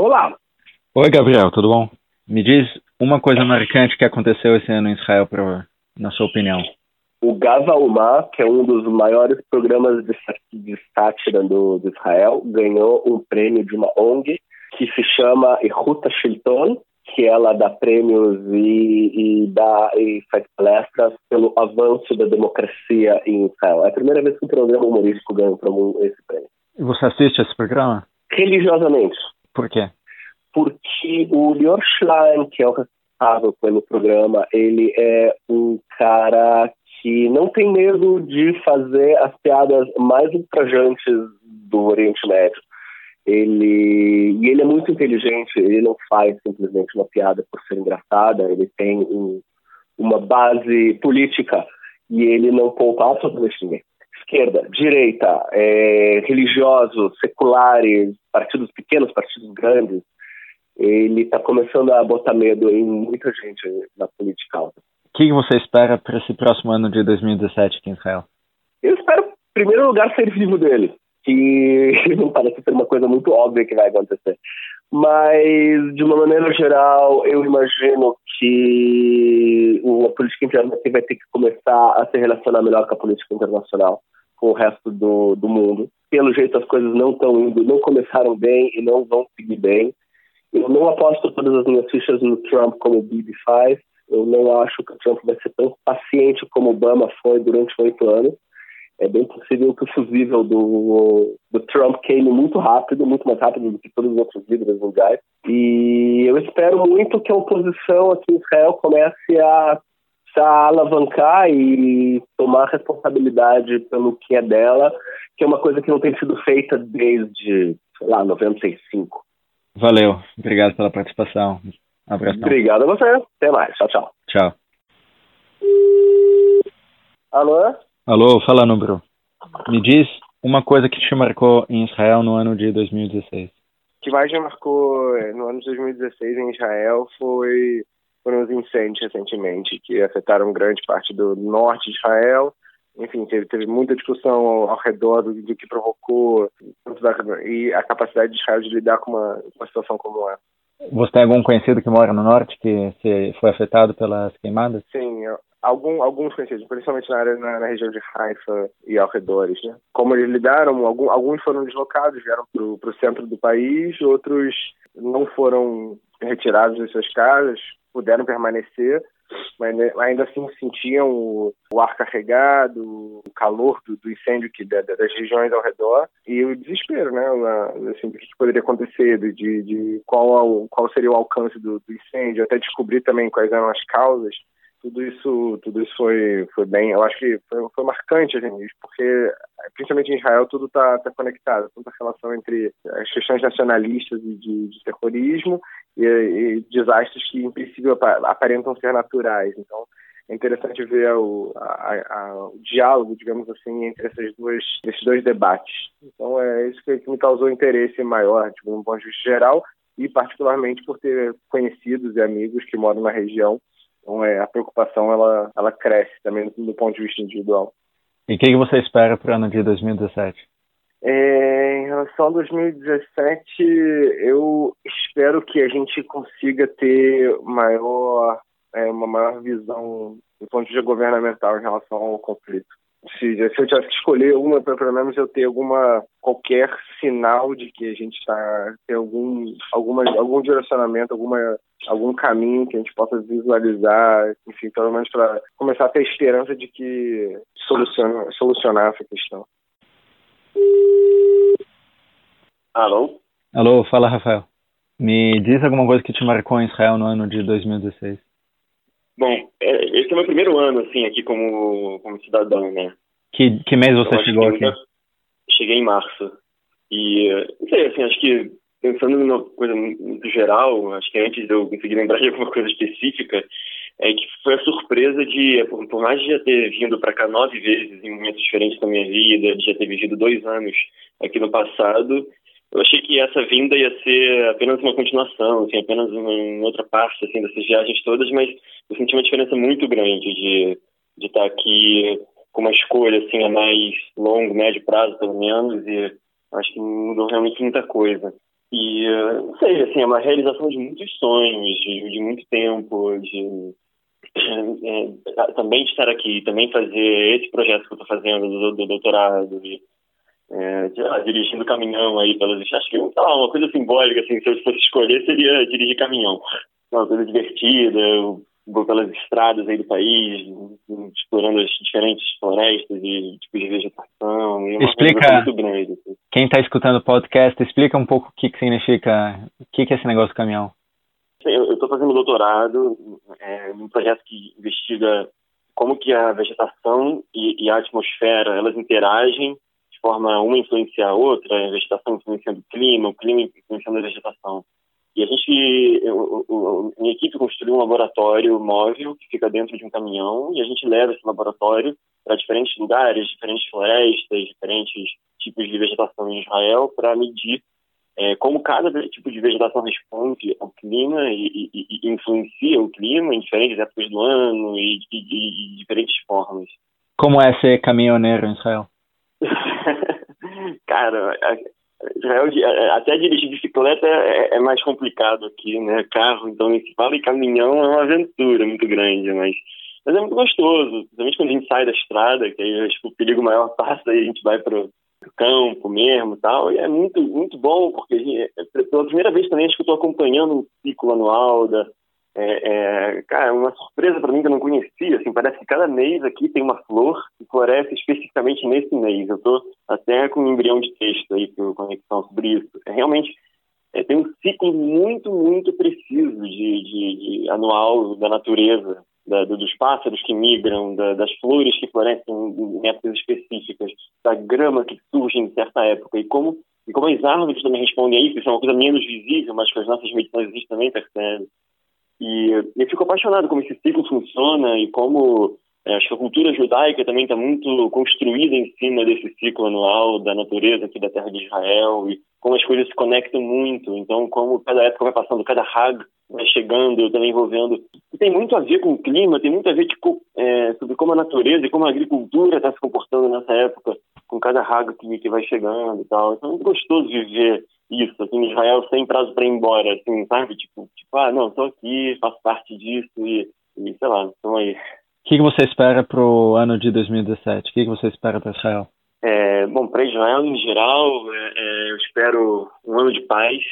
[0.00, 0.34] Olá.
[0.94, 1.86] Oi, Gabriel, tudo bom?
[2.26, 2.66] Me diz
[2.98, 5.66] uma coisa marcante que aconteceu esse ano em Israel, pra,
[5.98, 6.58] na sua opinião.
[7.22, 10.16] O Gaza Umá, que é um dos maiores programas de,
[10.54, 14.40] de sátira do, do Israel, ganhou um prêmio de uma ONG
[14.78, 16.80] que se chama Ihuta Shilton,
[17.14, 23.44] que ela dá prêmios e, e, dá, e faz palestras pelo avanço da democracia em
[23.44, 23.84] Israel.
[23.84, 26.48] É a primeira vez que um programa humorístico ganha esse prêmio.
[26.78, 28.06] E você assiste esse programa?
[28.32, 29.18] Religiosamente.
[29.54, 29.90] Por quê?
[30.52, 37.28] Porque o Lior Schlein, que é o responsável pelo programa, ele é um cara que
[37.28, 42.60] não tem medo de fazer as piadas mais ultrajantes do Oriente Médio.
[43.26, 45.52] Ele e ele é muito inteligente.
[45.56, 48.50] Ele não faz simplesmente uma piada por ser engraçada.
[48.50, 49.40] Ele tem um,
[49.98, 51.64] uma base política
[52.08, 53.82] e ele não poupa absolutamente ninguém.
[54.30, 60.02] Esquerda, direita, é, religiosos, seculares, partidos pequenos, partidos grandes.
[60.78, 63.68] Ele está começando a botar medo em muita gente
[63.98, 64.60] na política.
[64.62, 64.72] O
[65.14, 68.22] que você espera para esse próximo ano de 2017 aqui em Israel?
[68.80, 73.30] Eu espero, em primeiro lugar, ser vivo dele que não parece ser uma coisa muito
[73.30, 74.38] óbvia que vai acontecer.
[74.92, 81.92] Mas, de uma maneira geral, eu imagino que a política interna vai ter que começar
[81.96, 84.00] a se relacionar melhor com a política internacional,
[84.40, 85.88] com o resto do, do mundo.
[86.10, 89.94] Pelo jeito, as coisas não estão indo, não começaram bem e não vão seguir bem.
[90.52, 93.78] Eu não aposto todas as minhas fichas no Trump como o Bibi faz.
[94.08, 98.08] Eu não acho que o Trump vai ser tão paciente como Obama foi durante oito
[98.08, 98.34] anos
[99.00, 103.70] é bem possível que o fusível do, do Trump queime muito rápido, muito mais rápido
[103.70, 105.18] do que todos os outros líderes mundiais.
[105.48, 109.80] E eu espero muito que a oposição aqui em Israel comece a
[110.32, 114.92] se alavancar e tomar responsabilidade pelo que é dela,
[115.36, 119.22] que é uma coisa que não tem sido feita desde, sei lá, 95.
[119.76, 121.60] Valeu, obrigado pela participação.
[122.08, 122.38] Um abraço.
[122.38, 123.04] Obrigado a você.
[123.04, 123.74] Até mais.
[123.76, 124.10] Tchau, tchau.
[124.28, 124.54] Tchau.
[127.32, 127.74] Alô?
[128.06, 129.00] Alô, fala, Nubro.
[129.68, 130.08] Me diz
[130.42, 133.48] uma coisa que te marcou em Israel no ano de 2016.
[133.48, 133.52] O
[134.02, 137.84] que mais me marcou eh, no ano de 2016 em Israel foi
[138.22, 142.52] foram os incêndios recentemente que afetaram grande parte do norte de Israel.
[142.98, 146.50] Enfim, teve, teve muita discussão ao, ao redor do, do, que provocou
[147.44, 150.40] e a capacidade de Israel de lidar com uma, uma situação como essa.
[150.92, 154.82] Você tem algum conhecido que mora no norte que se, foi afetado pelas queimadas?
[154.90, 155.24] Sim,
[155.62, 159.76] algum, alguns conhecidos, principalmente na área na, na, região de Haifa e arredores, né?
[159.92, 164.54] Como eles lidaram, algum, alguns foram deslocados, vieram para o centro do país, outros
[164.94, 167.58] não foram retirados de suas casas,
[167.92, 169.02] puderam permanecer,
[169.58, 174.82] mas ainda assim sentiam o, o ar carregado, o calor do, do incêndio que da,
[174.82, 177.26] das regiões ao redor e o desespero, né?
[177.90, 182.44] assim, do que poderia acontecer, de, de qual, qual seria o alcance do, do incêndio,
[182.44, 184.34] até descobrir também quais eram as causas
[184.82, 189.32] tudo isso tudo isso foi foi bem eu acho que foi, foi marcante assim, porque
[189.74, 194.34] principalmente em Israel tudo está tá conectado tanto a relação entre as questões nacionalistas e
[194.36, 195.60] de, de terrorismo
[196.02, 197.92] e, e, desastres que em princípio
[198.24, 199.84] aparentam ser naturais então
[200.28, 205.24] é interessante ver o, a, a, o diálogo, digamos assim, entre essas duas, esses dois
[205.24, 205.74] debates.
[206.00, 209.60] Então é isso que, me causou interesse maior, tipo, no ponto de vista geral,
[209.98, 213.60] e particularmente por ter conhecidos e amigos que moram na região
[214.02, 217.72] então é, a preocupação ela, ela cresce também do, do ponto de vista individual.
[218.28, 220.38] E o que, que, você espera para o ano de 2017?
[221.02, 223.62] É, em relação a 2017,
[224.20, 228.40] eu espero que a gente consiga ter maior,
[228.74, 232.68] é, uma maior visão do ponto de vista governamental em relação ao conflito
[233.18, 237.70] se, se eu tivesse que escolher uma, pelo menos eu ter alguma qualquer sinal de
[237.72, 241.58] que a gente está tem algum alguma algum direcionamento, alguma
[241.88, 246.54] algum caminho que a gente possa visualizar, enfim, pelo menos para começar a ter esperança
[246.54, 249.46] de que soluciona, solucionar essa questão.
[252.74, 253.20] Alô?
[253.54, 254.44] Alô, fala Rafael.
[254.98, 258.18] Me diz alguma coisa que te marcou em Israel no ano de 2016.
[259.18, 262.92] Bom, é, esse é o meu primeiro ano, assim, aqui como, como cidadão, né?
[263.32, 264.64] Que, que mês você então, chegou aqui?
[265.50, 266.32] Cheguei em março.
[266.90, 267.28] E,
[267.60, 271.68] não sei, assim, acho que pensando numa coisa muito geral, acho que antes de eu
[271.68, 273.44] conseguir lembrar de alguma coisa específica,
[273.98, 277.58] é que foi a surpresa de, por, mais de já ter vindo para cá nove
[277.60, 280.74] vezes em momentos diferentes da minha vida, de já ter vivido dois anos
[281.22, 282.26] aqui no passado,
[282.72, 286.84] eu achei que essa vinda ia ser apenas uma continuação, assim, apenas uma, uma outra
[286.84, 288.48] parte assim, dessas viagens todas, mas
[288.88, 290.78] eu senti uma diferença muito grande de,
[291.18, 292.20] de estar aqui
[292.52, 296.12] com uma escolha assim, a mais longo, médio prazo, pelo menos, e
[296.52, 298.32] acho que mudou realmente muita coisa.
[298.72, 303.74] E, não sei, assim, é uma realização de muitos sonhos, de, de muito tempo, de
[304.36, 309.60] é, também estar aqui, também fazer esse projeto que eu estou fazendo do, do doutorado,
[309.60, 309.80] de,
[310.52, 314.62] é, lá, dirigindo caminhão aí pelas acho que lá, uma coisa simbólica assim se eu
[314.62, 316.40] fosse escolher seria dirigir caminhão
[316.90, 318.00] uma coisa divertida
[318.66, 320.46] vou pelas estradas aí do país
[321.16, 326.09] explorando as diferentes florestas e tipos de vegetação e explica muito grande assim.
[326.30, 329.94] Quem está escutando o podcast explica um pouco o que que significa o que que
[329.94, 330.72] é esse negócio do caminhão
[331.44, 332.96] eu estou fazendo doutorado
[333.40, 335.28] é, num projeto que investiga
[335.74, 339.56] como que a vegetação e, e a atmosfera elas interagem
[340.00, 344.64] forma uma influenciar a outra, a vegetação influenciando o clima, o clima influenciando a vegetação.
[345.14, 349.84] E a gente, eu, eu, minha equipe construiu um laboratório móvel que fica dentro de
[349.84, 355.66] um caminhão e a gente leva esse laboratório para diferentes lugares, diferentes florestas, diferentes tipos
[355.68, 357.62] de vegetação em Israel para medir
[358.18, 363.34] é, como cada tipo de vegetação responde ao clima e, e, e, influencia o clima
[363.34, 366.68] em diferentes épocas do ano e de diferentes formas.
[367.16, 368.86] Como é ser caminhoneiro em Israel?
[370.86, 371.38] Cara,
[372.16, 372.50] Israel,
[372.92, 376.04] até dirigir bicicleta é, é, mais complicado aqui, né?
[376.10, 379.54] Carro, então, nem se fala, e caminhão é uma aventura muito grande, mas,
[380.04, 383.14] mas é muito gostoso, principalmente quando a gente sai da estrada, que aí que o
[383.14, 384.90] perigo maior passa e a gente vai para o
[385.36, 388.50] campo mesmo tal, e é muito, muito bom, porque gente,
[388.90, 391.86] pela primeira vez também acho que eu estou acompanhando um ciclo anual da,
[392.34, 395.16] é, é, cara, uma surpresa para mim que eu não conhecia.
[395.16, 399.28] Assim, parece que cada mês aqui tem uma flor que floresce especificamente nesse mês.
[399.28, 402.70] Eu estou até com um embrião de texto aí para conexão sobre isso.
[402.86, 403.34] É, realmente
[403.92, 409.72] é, tem um ciclo muito, muito preciso de, de, de anual da natureza, da, dos
[409.76, 413.92] pássaros que migram, da, das flores que florescem em épocas específicas,
[414.24, 418.18] da grama que surge em certa época e como e como as árvores também respondem
[418.18, 420.66] a isso, isso é uma coisa menos visível, mas que as nossas meditações a gente
[420.66, 421.46] também percebe.
[422.20, 425.56] E eu fico apaixonado como esse ciclo funciona e como
[425.86, 430.34] acho que a cultura judaica também está muito construída em cima desse ciclo anual da
[430.34, 433.96] natureza aqui da terra de Israel e como as coisas se conectam muito.
[433.96, 437.82] Então, como cada época vai passando, cada Hag vai chegando, também vou vendo.
[438.12, 440.96] E tem muito a ver com o clima, tem muito a ver tipo, é, sobre
[440.96, 443.96] como a natureza e como a agricultura está se comportando nessa época,
[444.26, 446.34] com cada Hag que, que vai chegando e tal.
[446.34, 450.56] Então, é muito gostoso viver isso, assim, Israel sem prazo para ir embora, assim, sabe?
[450.56, 454.76] Tipo, tipo, ah, não, tô aqui, faço parte disso e, e sei lá, estamos aí.
[455.30, 457.70] Que, que você espera para o ano de 2017?
[457.70, 458.88] O que, que você espera para Israel?
[459.22, 463.62] É, bom, para Israel em geral, é, é, eu espero um ano de paz,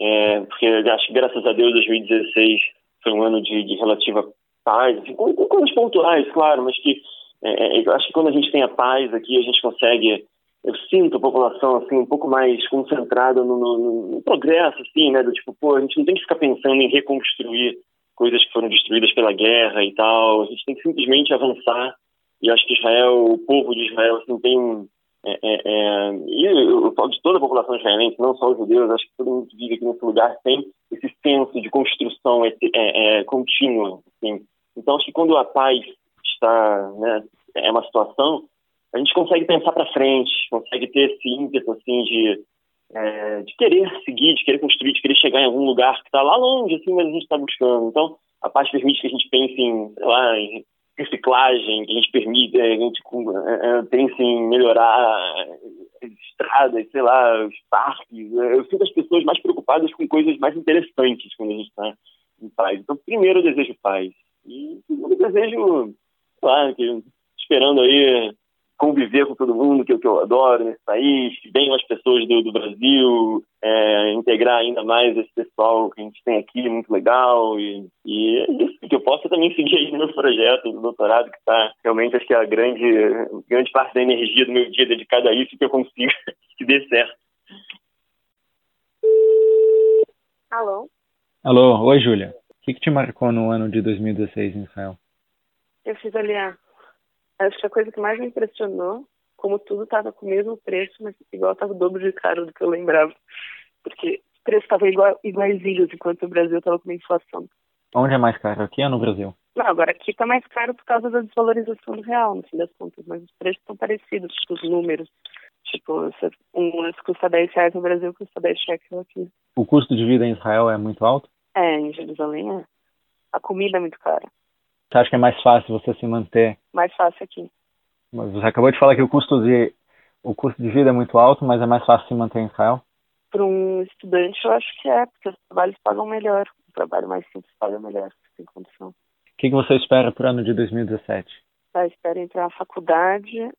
[0.00, 2.60] é, porque acho que graças a Deus 2016
[3.02, 4.24] foi um ano de, de relativa
[4.64, 7.02] paz, assim, com, com coisas pontuais, claro, mas que
[7.42, 10.24] é, é, acho que quando a gente tem a paz aqui, a gente consegue
[10.62, 15.24] eu sinto a população assim um pouco mais concentrada no, no, no, progresso, assim, né?
[15.24, 17.78] Do tipo, pô, a gente não tem que ficar pensando em reconstruir
[18.20, 20.42] coisas que foram destruídas pela guerra e tal.
[20.42, 21.94] A gente tem que simplesmente avançar.
[22.42, 24.86] E acho que Israel, o povo de Israel, assim, tem
[25.24, 28.90] é, é, é, e eu falo de toda a população israelense, não só os judeus,
[28.90, 32.54] acho que todo mundo que vive aqui nesse lugar tem esse senso de construção é,
[32.74, 34.00] é, contínua.
[34.06, 34.40] Assim.
[34.76, 35.78] Então, acho que quando a paz
[36.24, 37.24] está, né,
[37.56, 38.44] é uma situação,
[38.94, 42.42] a gente consegue pensar para frente, consegue ter esse ímpeto assim de,
[42.94, 46.22] é, de querer seguir, de querer construir, de querer chegar em algum lugar que está
[46.22, 47.88] lá longe, assim, mas a gente está buscando.
[47.88, 50.64] Então, a parte permite que a gente pense em, sei lá, em
[50.98, 53.00] reciclagem, que a gente permite, a gente
[53.46, 55.34] é, é, pense em melhorar
[56.02, 58.32] as estradas, sei lá, os parques.
[58.32, 61.94] Eu sinto as pessoas mais preocupadas com coisas mais interessantes quando a gente está
[62.42, 62.80] em paz.
[62.80, 64.12] Então, primeiro eu desejo paz.
[64.46, 65.94] E segundo eu desejo,
[66.40, 67.02] claro, que
[67.38, 68.32] esperando aí
[68.80, 71.86] conviver com todo mundo, que é o que eu adoro nesse país, que venham as
[71.86, 76.66] pessoas do, do Brasil, é, integrar ainda mais esse pessoal que a gente tem aqui,
[76.66, 80.72] muito legal, e, e é isso, que eu possa também seguir aí no meu projeto
[80.72, 82.82] do doutorado, que está realmente, acho que é a grande,
[83.50, 86.14] grande parte da energia do meu dia dedicada a isso, que eu consiga
[86.56, 87.14] que dê certo.
[90.50, 90.88] Alô?
[91.44, 92.34] Alô, oi Júlia.
[92.48, 94.96] O que, que te marcou no ano de 2016 em Israel?
[95.84, 96.56] Eu fiz ali a
[97.40, 99.06] Acho que a coisa que mais me impressionou,
[99.36, 102.52] como tudo estava com o mesmo preço, mas igual estava o dobro de caro do
[102.52, 103.14] que eu lembrava.
[103.82, 107.48] Porque os preços estavam igual, iguaizinhos, enquanto o Brasil estava com uma inflação.
[107.94, 108.62] Onde é mais caro?
[108.62, 109.34] Aqui ou no Brasil?
[109.56, 112.70] Não, agora aqui está mais caro por causa da desvalorização do real, no fim das
[112.78, 115.08] contas, mas os preços estão parecidos, tipo, os números.
[115.64, 116.10] Tipo,
[116.54, 119.28] um lance custa 10 reais no Brasil, custa 10 cheques aqui.
[119.56, 121.28] O custo de vida em Israel é muito alto?
[121.54, 122.64] É, em Jerusalém é.
[123.32, 124.28] A comida é muito cara.
[124.90, 126.58] Você acha que é mais fácil você se manter?
[126.72, 127.50] Mais fácil aqui.
[128.12, 129.72] Mas você acabou de falar que o custo de
[130.22, 132.82] o custo de vida é muito alto, mas é mais fácil se manter em Israel?
[133.30, 136.46] para um estudante, eu acho que é, porque os trabalhos pagam melhor.
[136.68, 138.88] O trabalho mais simples paga melhor, sem condição.
[138.88, 138.94] O
[139.38, 141.28] que, que você espera para o ano de 2017?
[141.72, 143.50] Tá, espero entrar na faculdade,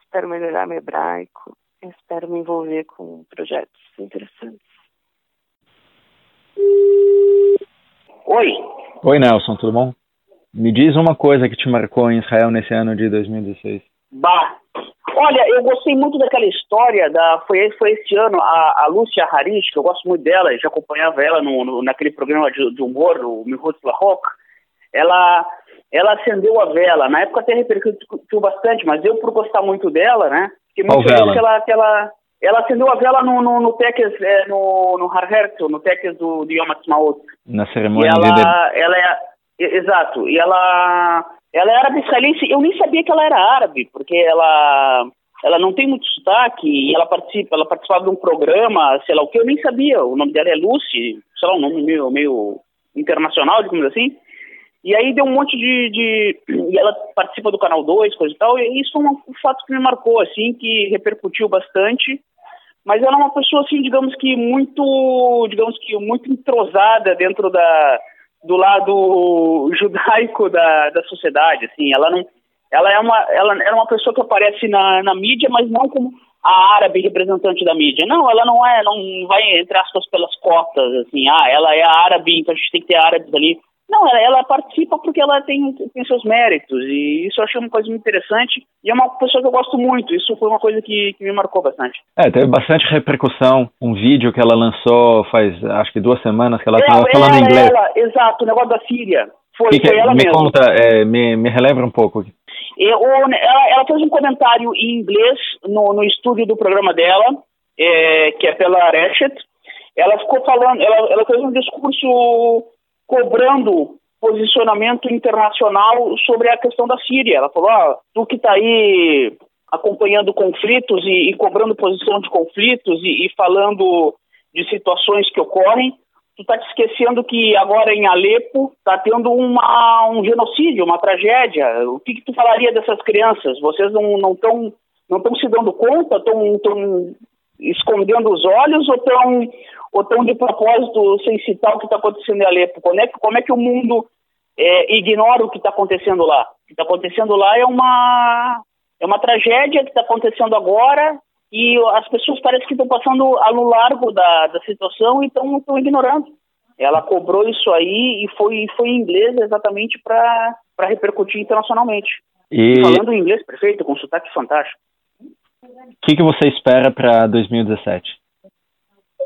[0.00, 4.66] espero melhorar meu hebraico, espero me envolver com projetos interessantes.
[8.26, 8.52] Oi.
[9.04, 9.92] Oi, Nelson, tudo bom?
[10.56, 13.82] Me diz uma coisa que te marcou em Israel nesse ano de 2016.
[14.10, 14.56] Bah,
[15.14, 19.70] olha, eu gostei muito daquela história da foi foi esse ano a, a Lúcia Harish,
[19.70, 23.22] que eu gosto muito dela, já acompanhava ela no, no naquele programa de, de humor,
[23.22, 24.22] o Mihutz Lahok.
[24.94, 25.46] Ela
[25.92, 27.06] ela acendeu a vela.
[27.10, 30.50] Na época até repercutiu bastante, mas eu por gostar muito dela, né?
[30.74, 34.96] Que muita gente ela, ela ela acendeu a vela no, no, no Teques, é, no,
[34.98, 36.66] no Har Herzl, no Teques do, do Yom.
[37.46, 39.18] Na cerimônia e ela, ela é,
[39.58, 44.16] exato, e ela, ela é árabe israelense, eu nem sabia que ela era árabe, porque
[44.16, 45.06] ela,
[45.44, 49.22] ela não tem muito sotaque, e ela participa, ela participava de um programa, sei lá
[49.22, 52.10] o que, eu nem sabia, o nome dela é Lucy, sei lá, um nome meio,
[52.10, 52.60] meio
[52.94, 54.16] internacional, digamos assim,
[54.86, 58.38] e aí deu um monte de, de, E ela participa do Canal 2, coisa e
[58.38, 62.20] tal, e isso um, um fato que me marcou, assim, que repercutiu bastante.
[62.84, 65.48] Mas ela é uma pessoa, assim, digamos que muito.
[65.50, 67.98] Digamos que muito entrosada dentro da,
[68.46, 71.92] do lado judaico da, da sociedade, assim.
[71.94, 72.24] Ela não.
[72.72, 76.10] Ela é uma, ela era uma pessoa que aparece na, na mídia, mas não como
[76.44, 78.06] a árabe representante da mídia.
[78.06, 82.40] Não, ela não é, não vai entre aspas pelas cotas, assim, ah, ela é árabe,
[82.40, 83.58] então a gente tem que ter árabes ali.
[83.88, 87.70] Não, ela, ela, participa porque ela tem, tem seus méritos e isso eu achei uma
[87.70, 90.82] coisa muito interessante e é uma pessoa que eu gosto muito, isso foi uma coisa
[90.82, 91.98] que, que me marcou bastante.
[92.18, 96.68] É, teve bastante repercussão, um vídeo que ela lançou faz acho que duas semanas que
[96.68, 97.70] ela estava falando ela, inglês.
[97.70, 99.28] Ela, exato, o negócio da Síria.
[99.56, 100.32] Foi, que que, foi ela me mesma.
[100.32, 102.24] conta, é, me, me relembra um pouco.
[102.76, 107.24] Eu, ela, ela, fez um comentário em inglês no, no estúdio do programa dela,
[107.78, 109.34] é, que é pela Reshet.
[109.96, 112.64] Ela ficou falando, ela, ela fez um discurso
[113.06, 117.38] cobrando posicionamento internacional sobre a questão da Síria.
[117.38, 119.36] Ela falou: ah, tu que está aí
[119.70, 124.14] acompanhando conflitos e, e, cobrando posição de conflitos e, e, falando
[124.54, 125.92] de situações que ocorrem,
[126.36, 131.88] tu está te esquecendo que agora em Alepo está tendo uma, um genocídio, uma tragédia.
[131.88, 133.60] O que, que tu falaria dessas crianças?
[133.60, 134.72] Vocês não estão
[135.08, 136.16] não estão se dando conta?
[136.16, 137.14] Estão
[137.60, 139.48] escondendo os olhos ou estão
[139.92, 142.80] ou tão de propósito sem citar o que está acontecendo em Alepo?
[142.80, 144.06] Como é, como é que o mundo
[144.58, 146.42] é, ignora o que está acontecendo lá?
[146.42, 148.62] O que está acontecendo lá é uma,
[149.00, 151.18] é uma tragédia que está acontecendo agora
[151.52, 156.26] e as pessoas parecem que estão passando ao largo da, da situação e estão ignorando.
[156.78, 162.08] Ela cobrou isso aí e foi, foi em inglês exatamente para repercutir internacionalmente.
[162.50, 162.80] E...
[162.82, 164.78] Falando em inglês, perfeito, com sotaque fantástico.
[165.62, 168.08] O que, que você espera para 2017?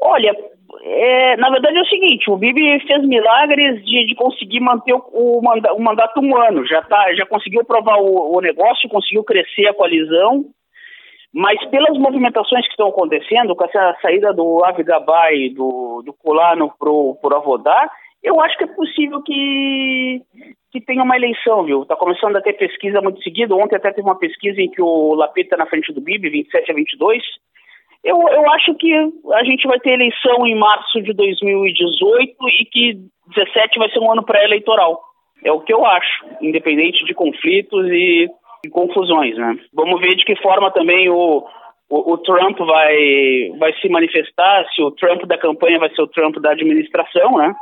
[0.02, 0.34] Olha,
[0.82, 5.02] é, na verdade é o seguinte, o Bibi fez milagres de, de conseguir manter o,
[5.12, 9.22] o, manda, o, mandato um ano, já, tá, já conseguiu provar o, o, negócio, conseguiu
[9.24, 10.44] crescer a coalizão,
[11.32, 16.72] mas pelas movimentações que estão acontecendo, com essa saída do Avi Gabay do, do Colano
[16.78, 17.90] pro, pro Avodá,
[18.22, 20.22] eu acho que é possível que,
[20.72, 21.82] que tenha uma eleição, viu?
[21.82, 23.54] Está começando a ter pesquisa muito seguida.
[23.54, 26.70] Ontem até teve uma pesquisa em que o Lapita está na frente do Bibi, 27
[26.70, 27.22] a 22.
[28.02, 28.92] Eu, eu acho que
[29.32, 32.94] a gente vai ter eleição em março de 2018 e que
[33.34, 35.00] 17 vai ser um ano pré-eleitoral.
[35.44, 38.28] É o que eu acho, independente de conflitos e,
[38.64, 39.56] e, confusões, né?
[39.72, 41.44] Vamos ver de que forma também o,
[41.88, 46.08] o, o, Trump vai, vai se manifestar, se o Trump da campanha vai ser o
[46.08, 47.54] Trump da administração, né?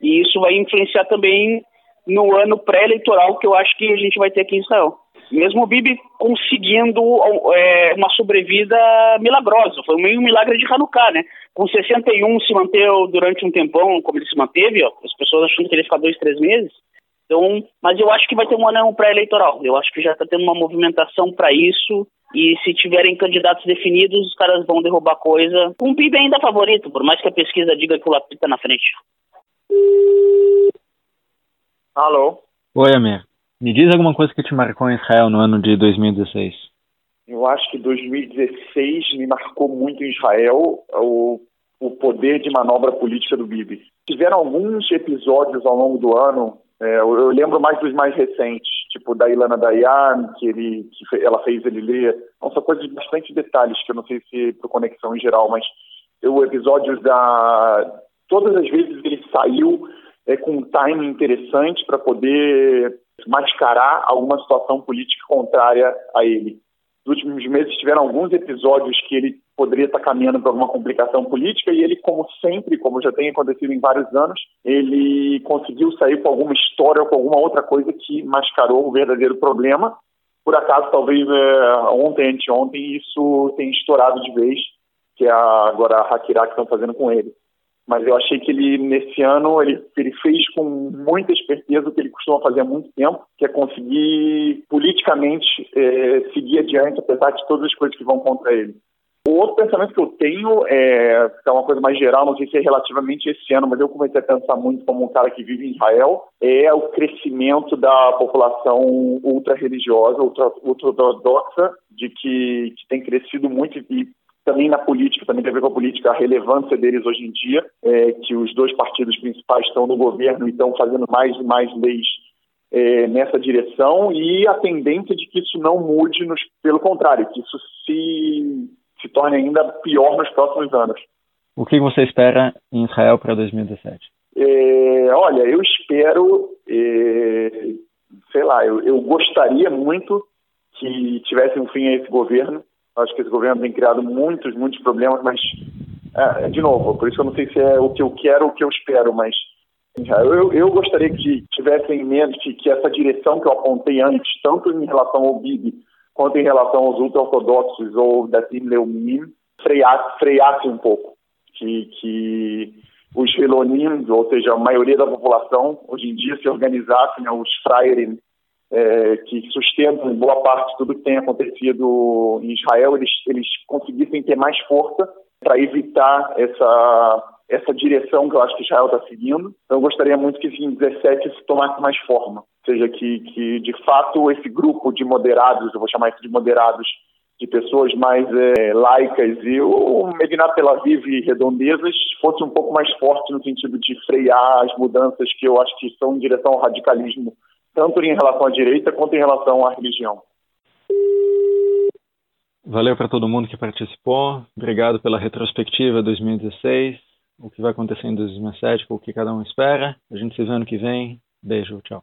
[0.00, 1.62] E isso vai influenciar também
[2.06, 4.96] no ano pré-eleitoral que eu acho que a gente vai ter aqui em Israel
[5.30, 7.00] mesmo o Bibi conseguindo
[7.54, 8.76] é, uma sobrevida
[9.20, 9.82] milagrosa.
[9.84, 11.24] Foi meio um milagre de Hanukkah, né?
[11.54, 15.68] Com 61 se manteve durante um tempão, como ele se manteve, ó, as pessoas achando
[15.68, 16.72] que ele ia ficar dois, três meses.
[17.24, 19.60] Então, mas eu acho que vai ter um ano pré-eleitoral.
[19.62, 22.06] Eu acho que já está tendo uma movimentação para isso.
[22.34, 25.74] E se tiverem candidatos definidos, os caras vão derrubar coisa.
[25.80, 28.58] Um PIB ainda favorito, por mais que a pesquisa diga que o Lapita está na
[28.58, 28.84] frente.
[31.94, 32.42] Alô?
[32.74, 33.29] Oi, Amir.
[33.60, 36.54] Me diz alguma coisa que te marcou em Israel no ano de 2016.
[37.28, 41.40] Eu acho que 2016 me marcou muito em Israel o,
[41.78, 43.82] o poder de manobra política do Bibi.
[44.08, 48.70] Tiveram alguns episódios ao longo do ano, é, eu, eu, lembro mais dos mais recentes,
[48.88, 52.16] tipo da Ilana Dayan, que, ele, que ela fez ele ler.
[52.40, 55.64] São coisas de bastante detalhes, que eu não sei se por conexão em geral, mas
[56.24, 58.00] o episódio da.
[58.26, 59.86] Todas as vezes ele saiu
[60.26, 62.98] é, com um timing interessante para poder
[63.28, 66.58] mascarar alguma situação política contrária a ele.
[67.06, 71.82] últimos meses tiveram alguns episódios que ele poderia estar caminhando para alguma complicação política e
[71.82, 76.52] ele, como sempre, como já tem acontecido em vários anos, ele conseguiu sair com alguma
[76.52, 79.96] história ou com alguma outra coisa que mascarou o verdadeiro problema.
[80.44, 84.58] Por acaso, talvez é, ontem, anteontem, isso tenha estourado de vez,
[85.16, 87.34] que é agora a Hakira que estão fazendo com ele
[87.90, 92.00] mas eu achei que ele, nesse ano, ele, ele fez com muita esperteza o que
[92.00, 97.44] ele costuma fazer há muito tempo, que é conseguir politicamente é, seguir adiante, apesar de
[97.48, 98.76] todas as coisas que vão contra ele.
[99.26, 102.58] O outro pensamento que eu tenho é, é uma coisa mais geral, não sei se
[102.58, 105.66] é relativamente esse ano, mas eu comecei a pensar muito como um cara que vive
[105.66, 108.78] em Israel, é o crescimento da população
[109.24, 114.06] ultra-religiosa, ultra-ortodoxa, de que, que tem crescido muito e
[114.44, 117.30] também na política, também tem a ver com a política, a relevância deles hoje em
[117.30, 121.42] dia, é, que os dois partidos principais estão no governo e estão fazendo mais e
[121.42, 122.06] mais leis
[122.72, 127.40] é, nessa direção e a tendência de que isso não mude, nos, pelo contrário, que
[127.40, 128.70] isso se,
[129.00, 131.00] se torne ainda pior nos próximos anos.
[131.56, 133.98] O que você espera em Israel para 2017?
[134.36, 137.74] É, olha, eu espero, é,
[138.32, 140.24] sei lá, eu, eu gostaria muito
[140.78, 142.62] que tivesse um fim a esse governo,
[143.00, 145.40] Acho que esse governo tem criado muitos, muitos problemas, mas,
[146.16, 148.50] é, de novo, por isso eu não sei se é o que eu quero ou
[148.50, 149.34] o que eu espero, mas
[149.96, 154.70] eu, eu gostaria que tivesse em mente que essa direção que eu apontei antes, tanto
[154.70, 155.74] em relação ao BIB
[156.14, 159.22] quanto em relação aos ultra-ortodoxos ou da Leumim,
[159.62, 161.14] freasse, freasse um pouco.
[161.54, 162.74] Que, que
[163.14, 167.48] os Helonim, ou seja, a maioria da população, hoje em dia se organizassem, né, os
[167.62, 168.18] Freierim,
[168.72, 174.22] é, que sustentam boa parte de tudo que tem acontecido em Israel, eles, eles conseguissem
[174.22, 175.08] ter mais força
[175.40, 179.54] para evitar essa, essa direção que eu acho que Israel está seguindo.
[179.64, 182.40] Então, eu gostaria muito que em 17 isso tomasse mais forma.
[182.40, 186.28] Ou seja, que, que de fato esse grupo de moderados, eu vou chamar isso de
[186.28, 186.86] moderados,
[187.40, 192.70] de pessoas mais é, laicas e o Medina Tel Aviv e redondezas fosse um pouco
[192.70, 196.52] mais forte no sentido de frear as mudanças que eu acho que são em direção
[196.52, 197.32] ao radicalismo
[197.74, 200.22] tanto em relação à direita quanto em relação à religião.
[202.64, 204.44] Valeu para todo mundo que participou.
[204.56, 206.98] Obrigado pela retrospectiva 2016,
[207.38, 209.96] o que vai acontecer em 2017, o que cada um espera.
[210.10, 211.20] A gente se vê ano que vem.
[211.42, 212.02] Beijo, tchau.